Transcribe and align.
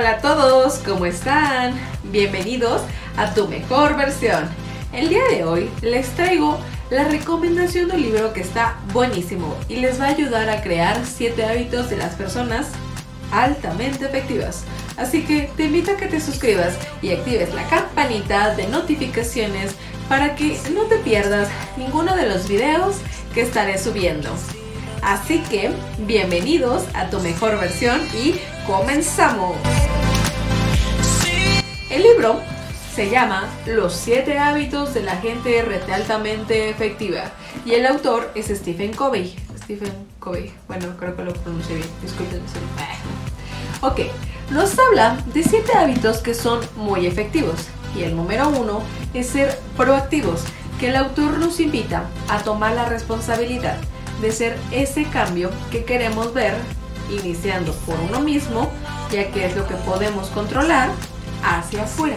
Hola 0.00 0.12
a 0.12 0.18
todos, 0.22 0.78
¿cómo 0.78 1.04
están? 1.04 1.78
Bienvenidos 2.04 2.80
a 3.18 3.34
tu 3.34 3.48
mejor 3.48 3.98
versión. 3.98 4.48
El 4.94 5.10
día 5.10 5.20
de 5.30 5.44
hoy 5.44 5.68
les 5.82 6.08
traigo 6.14 6.58
la 6.88 7.04
recomendación 7.04 7.88
de 7.88 7.96
un 7.96 8.02
libro 8.04 8.32
que 8.32 8.40
está 8.40 8.78
buenísimo 8.94 9.54
y 9.68 9.76
les 9.76 10.00
va 10.00 10.06
a 10.06 10.12
ayudar 10.12 10.48
a 10.48 10.62
crear 10.62 11.04
7 11.04 11.44
hábitos 11.44 11.90
de 11.90 11.98
las 11.98 12.14
personas 12.14 12.68
altamente 13.30 14.06
efectivas. 14.06 14.64
Así 14.96 15.22
que 15.22 15.50
te 15.58 15.64
invito 15.64 15.90
a 15.90 15.96
que 15.98 16.06
te 16.06 16.18
suscribas 16.18 16.78
y 17.02 17.12
actives 17.12 17.52
la 17.52 17.68
campanita 17.68 18.54
de 18.54 18.68
notificaciones 18.68 19.74
para 20.08 20.34
que 20.34 20.58
no 20.72 20.84
te 20.84 20.96
pierdas 20.96 21.50
ninguno 21.76 22.16
de 22.16 22.26
los 22.26 22.48
videos 22.48 22.96
que 23.34 23.42
estaré 23.42 23.76
subiendo. 23.76 24.30
Así 25.02 25.40
que 25.50 25.70
bienvenidos 26.06 26.84
a 26.94 27.10
tu 27.10 27.20
mejor 27.20 27.60
versión 27.60 28.00
y 28.14 28.40
comenzamos. 28.66 29.56
El 31.90 32.04
libro 32.04 32.38
se 32.94 33.10
llama 33.10 33.48
Los 33.66 33.94
siete 33.94 34.38
hábitos 34.38 34.94
de 34.94 35.02
la 35.02 35.16
gente 35.16 35.60
altamente 35.92 36.70
efectiva 36.70 37.32
y 37.64 37.72
el 37.72 37.84
autor 37.84 38.30
es 38.36 38.46
Stephen 38.46 38.92
Covey. 38.94 39.34
Stephen 39.64 39.92
Covey, 40.20 40.52
bueno, 40.68 40.86
creo 41.00 41.16
que 41.16 41.24
lo 41.24 41.32
pronuncié 41.32 41.76
bien, 41.76 41.88
disculpen. 42.00 42.42
Ok, 43.80 44.02
nos 44.50 44.78
habla 44.78 45.18
de 45.34 45.42
siete 45.42 45.72
hábitos 45.76 46.18
que 46.18 46.32
son 46.32 46.60
muy 46.76 47.06
efectivos 47.06 47.66
y 47.96 48.04
el 48.04 48.14
número 48.14 48.48
uno 48.50 48.82
es 49.12 49.26
ser 49.26 49.58
proactivos, 49.76 50.44
que 50.78 50.90
el 50.90 50.96
autor 50.96 51.38
nos 51.38 51.58
invita 51.58 52.04
a 52.28 52.38
tomar 52.44 52.72
la 52.74 52.84
responsabilidad 52.84 53.78
de 54.22 54.30
ser 54.30 54.56
ese 54.70 55.06
cambio 55.06 55.50
que 55.72 55.84
queremos 55.84 56.32
ver 56.34 56.54
iniciando 57.10 57.72
por 57.84 57.96
uno 57.98 58.20
mismo, 58.20 58.70
ya 59.10 59.32
que 59.32 59.46
es 59.46 59.56
lo 59.56 59.66
que 59.66 59.74
podemos 59.74 60.28
controlar 60.28 60.90
hacia 61.42 61.84
afuera. 61.84 62.16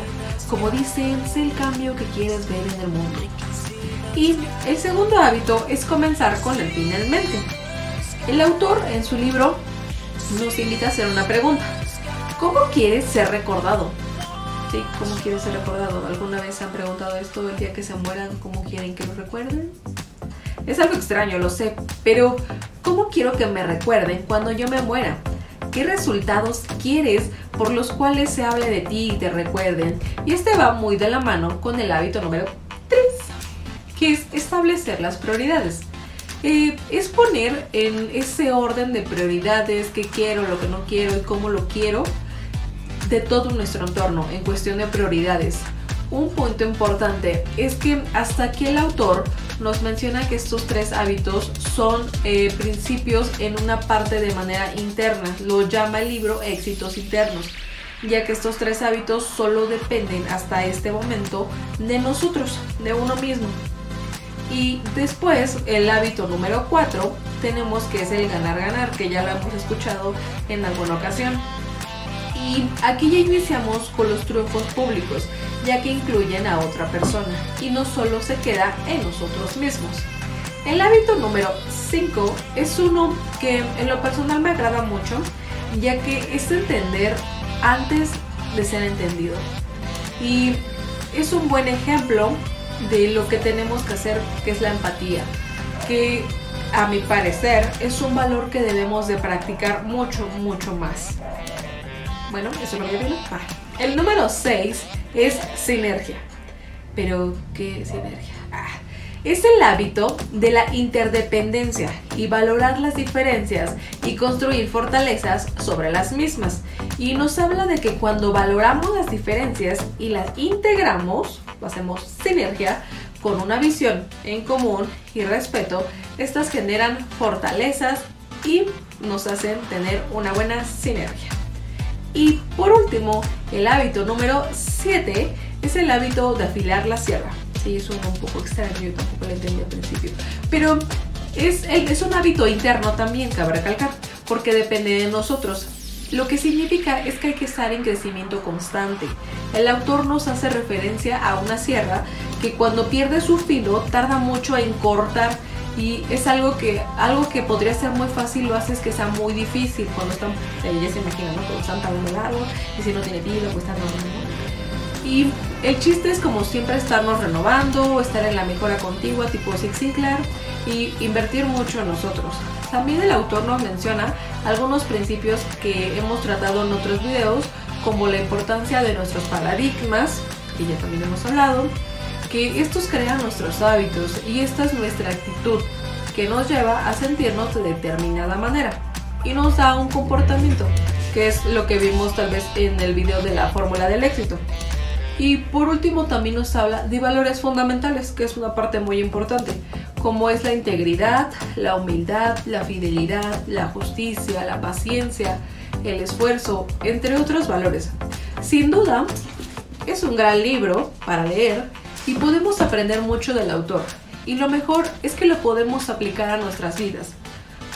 Como 0.49 0.69
dicen, 0.69 1.21
el 1.35 1.53
cambio 1.53 1.95
que 1.95 2.05
quieres 2.05 2.47
ver 2.49 2.65
en 2.73 2.81
el 2.81 2.87
mundo. 2.87 3.19
Y 4.15 4.37
el 4.67 4.77
segundo 4.77 5.17
hábito 5.17 5.65
es 5.67 5.85
comenzar 5.85 6.39
con 6.41 6.59
el 6.59 6.71
fin 6.71 6.91
en 6.93 7.09
mente. 7.09 7.39
El 8.27 8.39
autor 8.41 8.81
en 8.91 9.03
su 9.03 9.17
libro 9.17 9.57
nos 10.39 10.57
invita 10.59 10.85
a 10.85 10.89
hacer 10.89 11.07
una 11.07 11.25
pregunta. 11.27 11.63
¿Cómo 12.39 12.59
quieres 12.73 13.05
ser 13.05 13.29
recordado? 13.29 13.91
Sí, 14.71 14.83
¿cómo 14.99 15.15
quieres 15.15 15.41
ser 15.41 15.53
recordado? 15.53 16.05
¿Alguna 16.07 16.41
vez 16.41 16.61
han 16.61 16.71
preguntado 16.71 17.15
esto 17.17 17.47
el 17.49 17.55
día 17.57 17.73
que 17.73 17.83
se 17.83 17.95
mueran? 17.95 18.37
¿Cómo 18.39 18.63
quieren 18.63 18.95
que 18.95 19.05
lo 19.05 19.13
recuerden? 19.13 19.71
Es 20.65 20.79
algo 20.79 20.95
extraño, 20.95 21.37
lo 21.39 21.49
sé, 21.49 21.75
pero 22.03 22.35
¿cómo 22.81 23.09
quiero 23.09 23.33
que 23.33 23.45
me 23.45 23.63
recuerden 23.63 24.23
cuando 24.27 24.51
yo 24.51 24.67
me 24.67 24.81
muera? 24.81 25.17
¿Qué 25.73 25.83
resultados 25.83 26.61
quieres 26.79 27.31
por 27.57 27.71
los 27.71 27.91
cuales 27.91 28.29
se 28.29 28.43
hable 28.43 28.69
de 28.69 28.81
ti 28.81 29.09
y 29.11 29.17
te 29.17 29.31
recuerden? 29.31 29.99
Y 30.23 30.33
este 30.33 30.55
va 30.55 30.73
muy 30.73 30.97
de 30.97 31.09
la 31.09 31.19
mano 31.19 31.59
con 31.61 31.79
el 31.79 31.91
hábito 31.91 32.21
número 32.21 32.45
3, 32.89 33.01
que 33.97 34.13
es 34.13 34.27
establecer 34.33 35.01
las 35.01 35.17
prioridades. 35.17 35.81
Eh, 36.43 36.75
es 36.91 37.07
poner 37.07 37.67
en 37.73 38.11
ese 38.13 38.51
orden 38.51 38.93
de 38.93 39.01
prioridades 39.01 39.87
qué 39.87 40.01
quiero, 40.01 40.43
lo 40.43 40.59
que 40.59 40.67
no 40.67 40.85
quiero 40.85 41.17
y 41.17 41.21
cómo 41.21 41.49
lo 41.49 41.67
quiero 41.67 42.03
de 43.09 43.21
todo 43.21 43.49
nuestro 43.49 43.87
entorno 43.87 44.27
en 44.31 44.43
cuestión 44.43 44.77
de 44.77 44.85
prioridades. 44.85 45.57
Un 46.13 46.29
punto 46.29 46.63
importante 46.63 47.43
es 47.57 47.73
que 47.73 48.03
hasta 48.13 48.43
aquí 48.43 48.67
el 48.67 48.77
autor 48.77 49.23
nos 49.59 49.81
menciona 49.81 50.29
que 50.29 50.35
estos 50.35 50.67
tres 50.67 50.93
hábitos 50.93 51.51
son 51.73 52.05
eh, 52.23 52.53
principios 52.55 53.31
en 53.39 53.59
una 53.59 53.79
parte 53.79 54.21
de 54.21 54.31
manera 54.35 54.75
interna. 54.75 55.35
Lo 55.43 55.67
llama 55.67 56.01
el 56.01 56.09
libro 56.09 56.43
éxitos 56.43 56.99
internos, 56.99 57.47
ya 58.07 58.25
que 58.25 58.33
estos 58.33 58.57
tres 58.57 58.83
hábitos 58.83 59.25
solo 59.25 59.65
dependen 59.65 60.23
hasta 60.27 60.63
este 60.65 60.91
momento 60.91 61.47
de 61.79 61.97
nosotros, 61.97 62.59
de 62.83 62.93
uno 62.93 63.15
mismo. 63.15 63.47
Y 64.51 64.81
después 64.93 65.57
el 65.65 65.89
hábito 65.89 66.27
número 66.27 66.67
4 66.69 67.11
tenemos 67.41 67.85
que 67.85 68.03
es 68.03 68.11
el 68.11 68.29
ganar-ganar, 68.29 68.91
que 68.91 69.09
ya 69.09 69.23
lo 69.23 69.31
hemos 69.31 69.51
escuchado 69.55 70.13
en 70.47 70.63
alguna 70.63 70.93
ocasión. 70.93 71.41
Y 72.35 72.65
aquí 72.83 73.09
ya 73.09 73.17
iniciamos 73.17 73.89
con 73.97 74.11
los 74.11 74.23
triunfos 74.25 74.61
públicos, 74.75 75.27
ya 75.65 75.81
que 75.81 75.89
incluyen 75.89 76.47
a 76.47 76.59
otra 76.59 76.87
persona 76.87 77.35
y 77.61 77.69
no 77.69 77.85
solo 77.85 78.21
se 78.21 78.35
queda 78.35 78.75
en 78.87 79.03
nosotros 79.03 79.57
mismos. 79.57 79.97
El 80.65 80.79
hábito 80.79 81.15
número 81.15 81.49
5 81.89 82.35
es 82.55 82.79
uno 82.79 83.13
que 83.41 83.57
en 83.57 83.89
lo 83.89 84.01
personal 84.01 84.39
me 84.39 84.51
agrada 84.51 84.81
mucho, 84.83 85.21
ya 85.81 85.99
que 86.01 86.33
es 86.33 86.49
entender 86.51 87.15
antes 87.61 88.11
de 88.55 88.63
ser 88.63 88.83
entendido. 88.83 89.35
Y 90.21 90.55
es 91.15 91.33
un 91.33 91.49
buen 91.49 91.67
ejemplo 91.67 92.31
de 92.89 93.09
lo 93.09 93.27
que 93.27 93.37
tenemos 93.37 93.83
que 93.83 93.93
hacer, 93.93 94.21
que 94.45 94.51
es 94.51 94.61
la 94.61 94.71
empatía, 94.71 95.23
que 95.87 96.23
a 96.73 96.87
mi 96.87 96.99
parecer 96.99 97.69
es 97.79 98.01
un 98.01 98.15
valor 98.15 98.49
que 98.49 98.61
debemos 98.61 99.07
de 99.07 99.17
practicar 99.17 99.83
mucho, 99.83 100.27
mucho 100.39 100.75
más. 100.75 101.15
Bueno, 102.31 102.49
eso 102.61 102.79
lo 102.79 102.87
voy 102.87 102.95
a 102.95 103.83
El 103.83 103.95
número 103.95 104.29
6 104.29 104.83
es 105.13 105.39
sinergia. 105.55 106.17
Pero, 106.95 107.35
¿qué 107.53 107.85
sinergia? 107.85 108.33
Ah, 108.51 108.67
es 109.23 109.43
el 109.45 109.61
hábito 109.63 110.17
de 110.31 110.51
la 110.51 110.73
interdependencia 110.75 111.89
y 112.17 112.27
valorar 112.27 112.79
las 112.79 112.95
diferencias 112.95 113.75
y 114.05 114.15
construir 114.15 114.67
fortalezas 114.67 115.47
sobre 115.59 115.91
las 115.91 116.11
mismas. 116.11 116.61
Y 116.97 117.13
nos 117.13 117.39
habla 117.39 117.65
de 117.65 117.79
que 117.79 117.95
cuando 117.95 118.33
valoramos 118.33 118.93
las 118.95 119.09
diferencias 119.09 119.79
y 119.97 120.09
las 120.09 120.37
integramos, 120.37 121.41
hacemos 121.61 122.03
sinergia, 122.23 122.83
con 123.21 123.39
una 123.39 123.57
visión 123.57 124.03
en 124.25 124.43
común 124.43 124.85
y 125.15 125.23
respeto, 125.23 125.87
estas 126.17 126.49
generan 126.49 126.99
fortalezas 127.17 128.01
y 128.43 128.65
nos 128.99 129.27
hacen 129.27 129.57
tener 129.69 130.03
una 130.11 130.33
buena 130.33 130.65
sinergia. 130.65 131.32
Y 132.13 132.33
por 132.55 132.71
último, 132.71 133.21
el 133.51 133.67
hábito 133.67 134.05
número 134.05 134.45
7 134.53 135.33
es 135.61 135.75
el 135.75 135.89
hábito 135.89 136.33
de 136.33 136.43
afilar 136.45 136.87
la 136.87 136.97
sierra. 136.97 137.31
Sí, 137.63 137.79
suena 137.79 138.07
un 138.07 138.17
poco 138.17 138.39
extraño, 138.39 138.73
yo 138.81 138.93
tampoco 138.93 139.25
lo 139.25 139.31
entendí 139.31 139.61
al 139.61 139.67
principio. 139.67 140.11
Pero 140.49 140.79
es, 141.35 141.63
es 141.63 142.01
un 142.01 142.13
hábito 142.13 142.47
interno 142.47 142.91
también, 142.91 143.29
cabe 143.29 143.53
recalcar, 143.53 143.91
porque 144.27 144.53
depende 144.53 144.99
de 144.99 145.07
nosotros. 145.09 145.67
Lo 146.11 146.27
que 146.27 146.37
significa 146.37 147.03
es 147.03 147.17
que 147.17 147.27
hay 147.27 147.33
que 147.33 147.45
estar 147.45 147.73
en 147.73 147.81
crecimiento 147.81 148.43
constante. 148.43 149.07
El 149.55 149.67
autor 149.67 150.05
nos 150.05 150.27
hace 150.27 150.49
referencia 150.49 151.17
a 151.17 151.39
una 151.39 151.57
sierra 151.57 152.03
que 152.39 152.53
cuando 152.53 152.89
pierde 152.89 153.19
su 153.19 153.39
filo 153.39 153.79
tarda 153.89 154.19
mucho 154.19 154.55
en 154.55 154.73
cortar 154.73 155.39
y 155.77 156.03
es 156.09 156.27
algo 156.27 156.57
que 156.57 156.81
algo 156.97 157.27
que 157.29 157.41
podría 157.41 157.73
ser 157.73 157.89
muy 157.91 158.07
fácil 158.07 158.47
lo 158.47 158.55
haces 158.55 158.79
que 158.79 158.91
sea 158.91 159.07
muy 159.07 159.33
difícil 159.33 159.87
cuando 159.95 160.13
están 160.13 160.33
ya 160.63 160.91
se 160.91 160.99
imagina 160.99 161.31
¿no? 161.31 161.41
cuando 161.41 161.59
están 161.59 161.81
tan 161.81 162.13
largo 162.13 162.39
y 162.77 162.81
si 162.83 162.93
no 162.93 163.01
tiene 163.01 163.21
filo 163.21 163.49
pues 163.51 163.57
está 163.57 163.73
¿no? 163.73 165.09
y 165.09 165.31
el 165.63 165.79
chiste 165.79 166.11
es 166.11 166.19
como 166.19 166.43
siempre 166.43 166.77
estarnos 166.77 167.19
renovando 167.19 167.99
estar 167.99 168.23
en 168.25 168.35
la 168.35 168.45
mejora 168.45 168.77
contigua 168.77 169.25
tipo 169.25 169.51
Zig 169.53 169.73
Ziglar 169.73 170.19
y 170.67 170.93
invertir 170.99 171.45
mucho 171.45 171.81
en 171.81 171.87
nosotros 171.87 172.35
también 172.69 173.01
el 173.01 173.11
autor 173.11 173.43
nos 173.45 173.61
menciona 173.61 174.13
algunos 174.45 174.83
principios 174.83 175.41
que 175.61 175.97
hemos 175.97 176.21
tratado 176.21 176.65
en 176.65 176.73
otros 176.73 177.01
videos 177.03 177.45
como 177.83 178.07
la 178.07 178.17
importancia 178.17 178.81
de 178.83 178.93
nuestros 178.93 179.23
paradigmas 179.25 180.21
que 180.57 180.65
ya 180.65 180.77
también 180.77 181.03
hemos 181.03 181.25
hablado 181.25 181.67
que 182.33 182.59
estos 182.59 182.87
crean 182.87 183.21
nuestros 183.21 183.61
hábitos 183.61 184.19
y 184.27 184.39
esta 184.39 184.63
es 184.63 184.73
nuestra 184.73 185.11
actitud 185.11 185.61
que 186.15 186.27
nos 186.27 186.49
lleva 186.49 186.89
a 186.89 186.93
sentirnos 186.93 187.53
de 187.53 187.61
determinada 187.61 188.33
manera 188.37 188.71
y 189.23 189.35
nos 189.35 189.57
da 189.57 189.75
un 189.75 189.87
comportamiento, 189.87 190.65
que 191.13 191.27
es 191.27 191.45
lo 191.45 191.67
que 191.67 191.77
vimos 191.77 192.15
tal 192.15 192.31
vez 192.31 192.43
en 192.55 192.79
el 192.79 192.95
video 192.95 193.21
de 193.21 193.35
la 193.35 193.49
fórmula 193.49 193.87
del 193.87 194.03
éxito. 194.03 194.39
Y 195.19 195.37
por 195.37 195.69
último 195.69 196.05
también 196.05 196.33
nos 196.33 196.55
habla 196.55 196.87
de 196.87 196.99
valores 196.99 197.39
fundamentales, 197.39 198.11
que 198.11 198.23
es 198.23 198.35
una 198.35 198.55
parte 198.55 198.79
muy 198.79 198.97
importante, 198.99 199.51
como 200.01 200.31
es 200.31 200.43
la 200.43 200.53
integridad, 200.53 201.29
la 201.55 201.75
humildad, 201.75 202.39
la 202.47 202.65
fidelidad, 202.65 203.45
la 203.45 203.67
justicia, 203.67 204.43
la 204.43 204.59
paciencia, 204.59 205.37
el 205.83 206.01
esfuerzo, 206.01 206.65
entre 206.83 207.15
otros 207.15 207.47
valores. 207.47 207.91
Sin 208.41 208.71
duda, 208.71 209.05
es 209.85 210.01
un 210.01 210.15
gran 210.15 210.41
libro 210.41 210.91
para 211.05 211.25
leer 211.25 211.82
y 212.05 212.15
podemos 212.15 212.61
aprender 212.61 213.01
mucho 213.01 213.33
del 213.33 213.51
autor. 213.51 213.83
Y 214.25 214.35
lo 214.35 214.49
mejor 214.49 214.85
es 215.03 215.13
que 215.13 215.25
lo 215.25 215.37
podemos 215.37 215.89
aplicar 215.89 216.29
a 216.29 216.37
nuestras 216.37 216.77
vidas. 216.77 217.09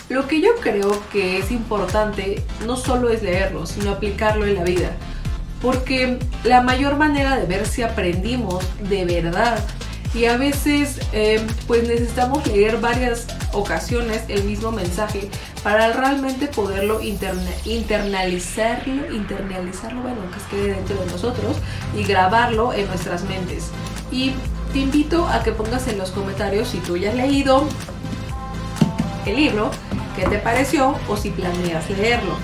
Lo 0.09 0.27
que 0.27 0.41
yo 0.41 0.55
creo 0.61 1.01
que 1.11 1.37
es 1.37 1.51
importante 1.51 2.43
no 2.65 2.77
solo 2.77 3.09
es 3.09 3.23
leerlo, 3.23 3.65
sino 3.65 3.91
aplicarlo 3.91 4.45
en 4.45 4.55
la 4.55 4.63
vida. 4.63 4.91
Porque 5.61 6.19
la 6.43 6.61
mayor 6.61 6.95
manera 6.95 7.35
de 7.35 7.45
ver 7.45 7.65
si 7.65 7.81
aprendimos 7.81 8.63
de 8.89 9.05
verdad 9.05 9.59
y 10.13 10.25
a 10.25 10.37
veces 10.37 10.99
eh, 11.11 11.45
pues 11.67 11.87
necesitamos 11.87 12.45
leer 12.47 12.77
varias 12.77 13.27
ocasiones 13.51 14.23
el 14.29 14.45
mismo 14.45 14.71
mensaje 14.71 15.29
para 15.63 15.91
realmente 15.91 16.47
poderlo 16.47 17.01
internalizarlo, 17.01 19.13
internalizarlo, 19.13 20.01
bueno, 20.01 20.21
que 20.31 20.37
es 20.37 20.43
que 20.45 20.73
dentro 20.73 20.95
de 20.97 21.07
nosotros 21.07 21.57
y 21.95 22.03
grabarlo 22.03 22.73
en 22.73 22.87
nuestras 22.87 23.23
mentes. 23.25 23.71
Y 24.11 24.33
te 24.73 24.79
invito 24.79 25.27
a 25.27 25.43
que 25.43 25.51
pongas 25.51 25.87
en 25.87 25.97
los 25.97 26.11
comentarios 26.11 26.69
si 26.69 26.79
tú 26.79 26.97
ya 26.97 27.09
has 27.09 27.15
leído 27.15 27.63
el 29.25 29.35
libro, 29.35 29.71
qué 30.15 30.25
te 30.27 30.39
pareció 30.39 30.95
o 31.07 31.17
si 31.17 31.29
planeas 31.29 31.89
leerlo. 31.89 32.35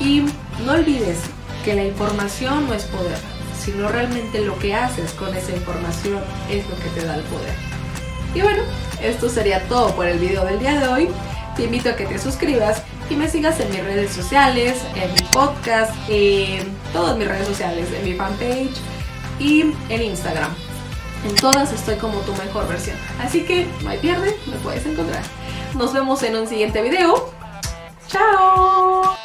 Y 0.00 0.24
no 0.64 0.72
olvides 0.72 1.18
que 1.64 1.74
la 1.74 1.84
información 1.84 2.68
no 2.68 2.74
es 2.74 2.84
poder, 2.84 3.18
sino 3.58 3.88
realmente 3.88 4.40
lo 4.40 4.58
que 4.58 4.74
haces 4.74 5.12
con 5.12 5.34
esa 5.36 5.52
información 5.52 6.22
es 6.50 6.68
lo 6.68 6.76
que 6.76 6.88
te 6.90 7.04
da 7.04 7.16
el 7.16 7.22
poder. 7.22 7.54
Y 8.34 8.42
bueno, 8.42 8.62
esto 9.02 9.28
sería 9.28 9.62
todo 9.68 9.94
por 9.94 10.06
el 10.06 10.18
video 10.18 10.44
del 10.44 10.58
día 10.58 10.78
de 10.80 10.88
hoy. 10.88 11.08
Te 11.56 11.64
invito 11.64 11.90
a 11.90 11.96
que 11.96 12.06
te 12.06 12.18
suscribas 12.18 12.82
y 13.10 13.16
me 13.16 13.28
sigas 13.28 13.58
en 13.60 13.70
mis 13.70 13.82
redes 13.82 14.12
sociales, 14.12 14.78
en 14.94 15.12
mi 15.12 15.20
podcast, 15.32 15.92
en 16.08 16.68
todas 16.92 17.16
mis 17.16 17.26
redes 17.26 17.48
sociales, 17.48 17.88
en 17.92 18.04
mi 18.04 18.14
fanpage 18.14 18.76
y 19.40 19.72
en 19.88 20.02
Instagram. 20.02 20.67
En 21.24 21.34
todas 21.36 21.72
estoy 21.72 21.96
como 21.96 22.20
tu 22.20 22.32
mejor 22.34 22.68
versión. 22.68 22.96
Así 23.20 23.44
que 23.44 23.66
no 23.82 23.90
hay 23.90 23.98
pierde, 23.98 24.36
me 24.46 24.56
puedes 24.56 24.86
encontrar. 24.86 25.22
Nos 25.74 25.92
vemos 25.92 26.22
en 26.22 26.36
un 26.36 26.46
siguiente 26.46 26.82
video. 26.82 27.30
¡Chao! 28.08 29.16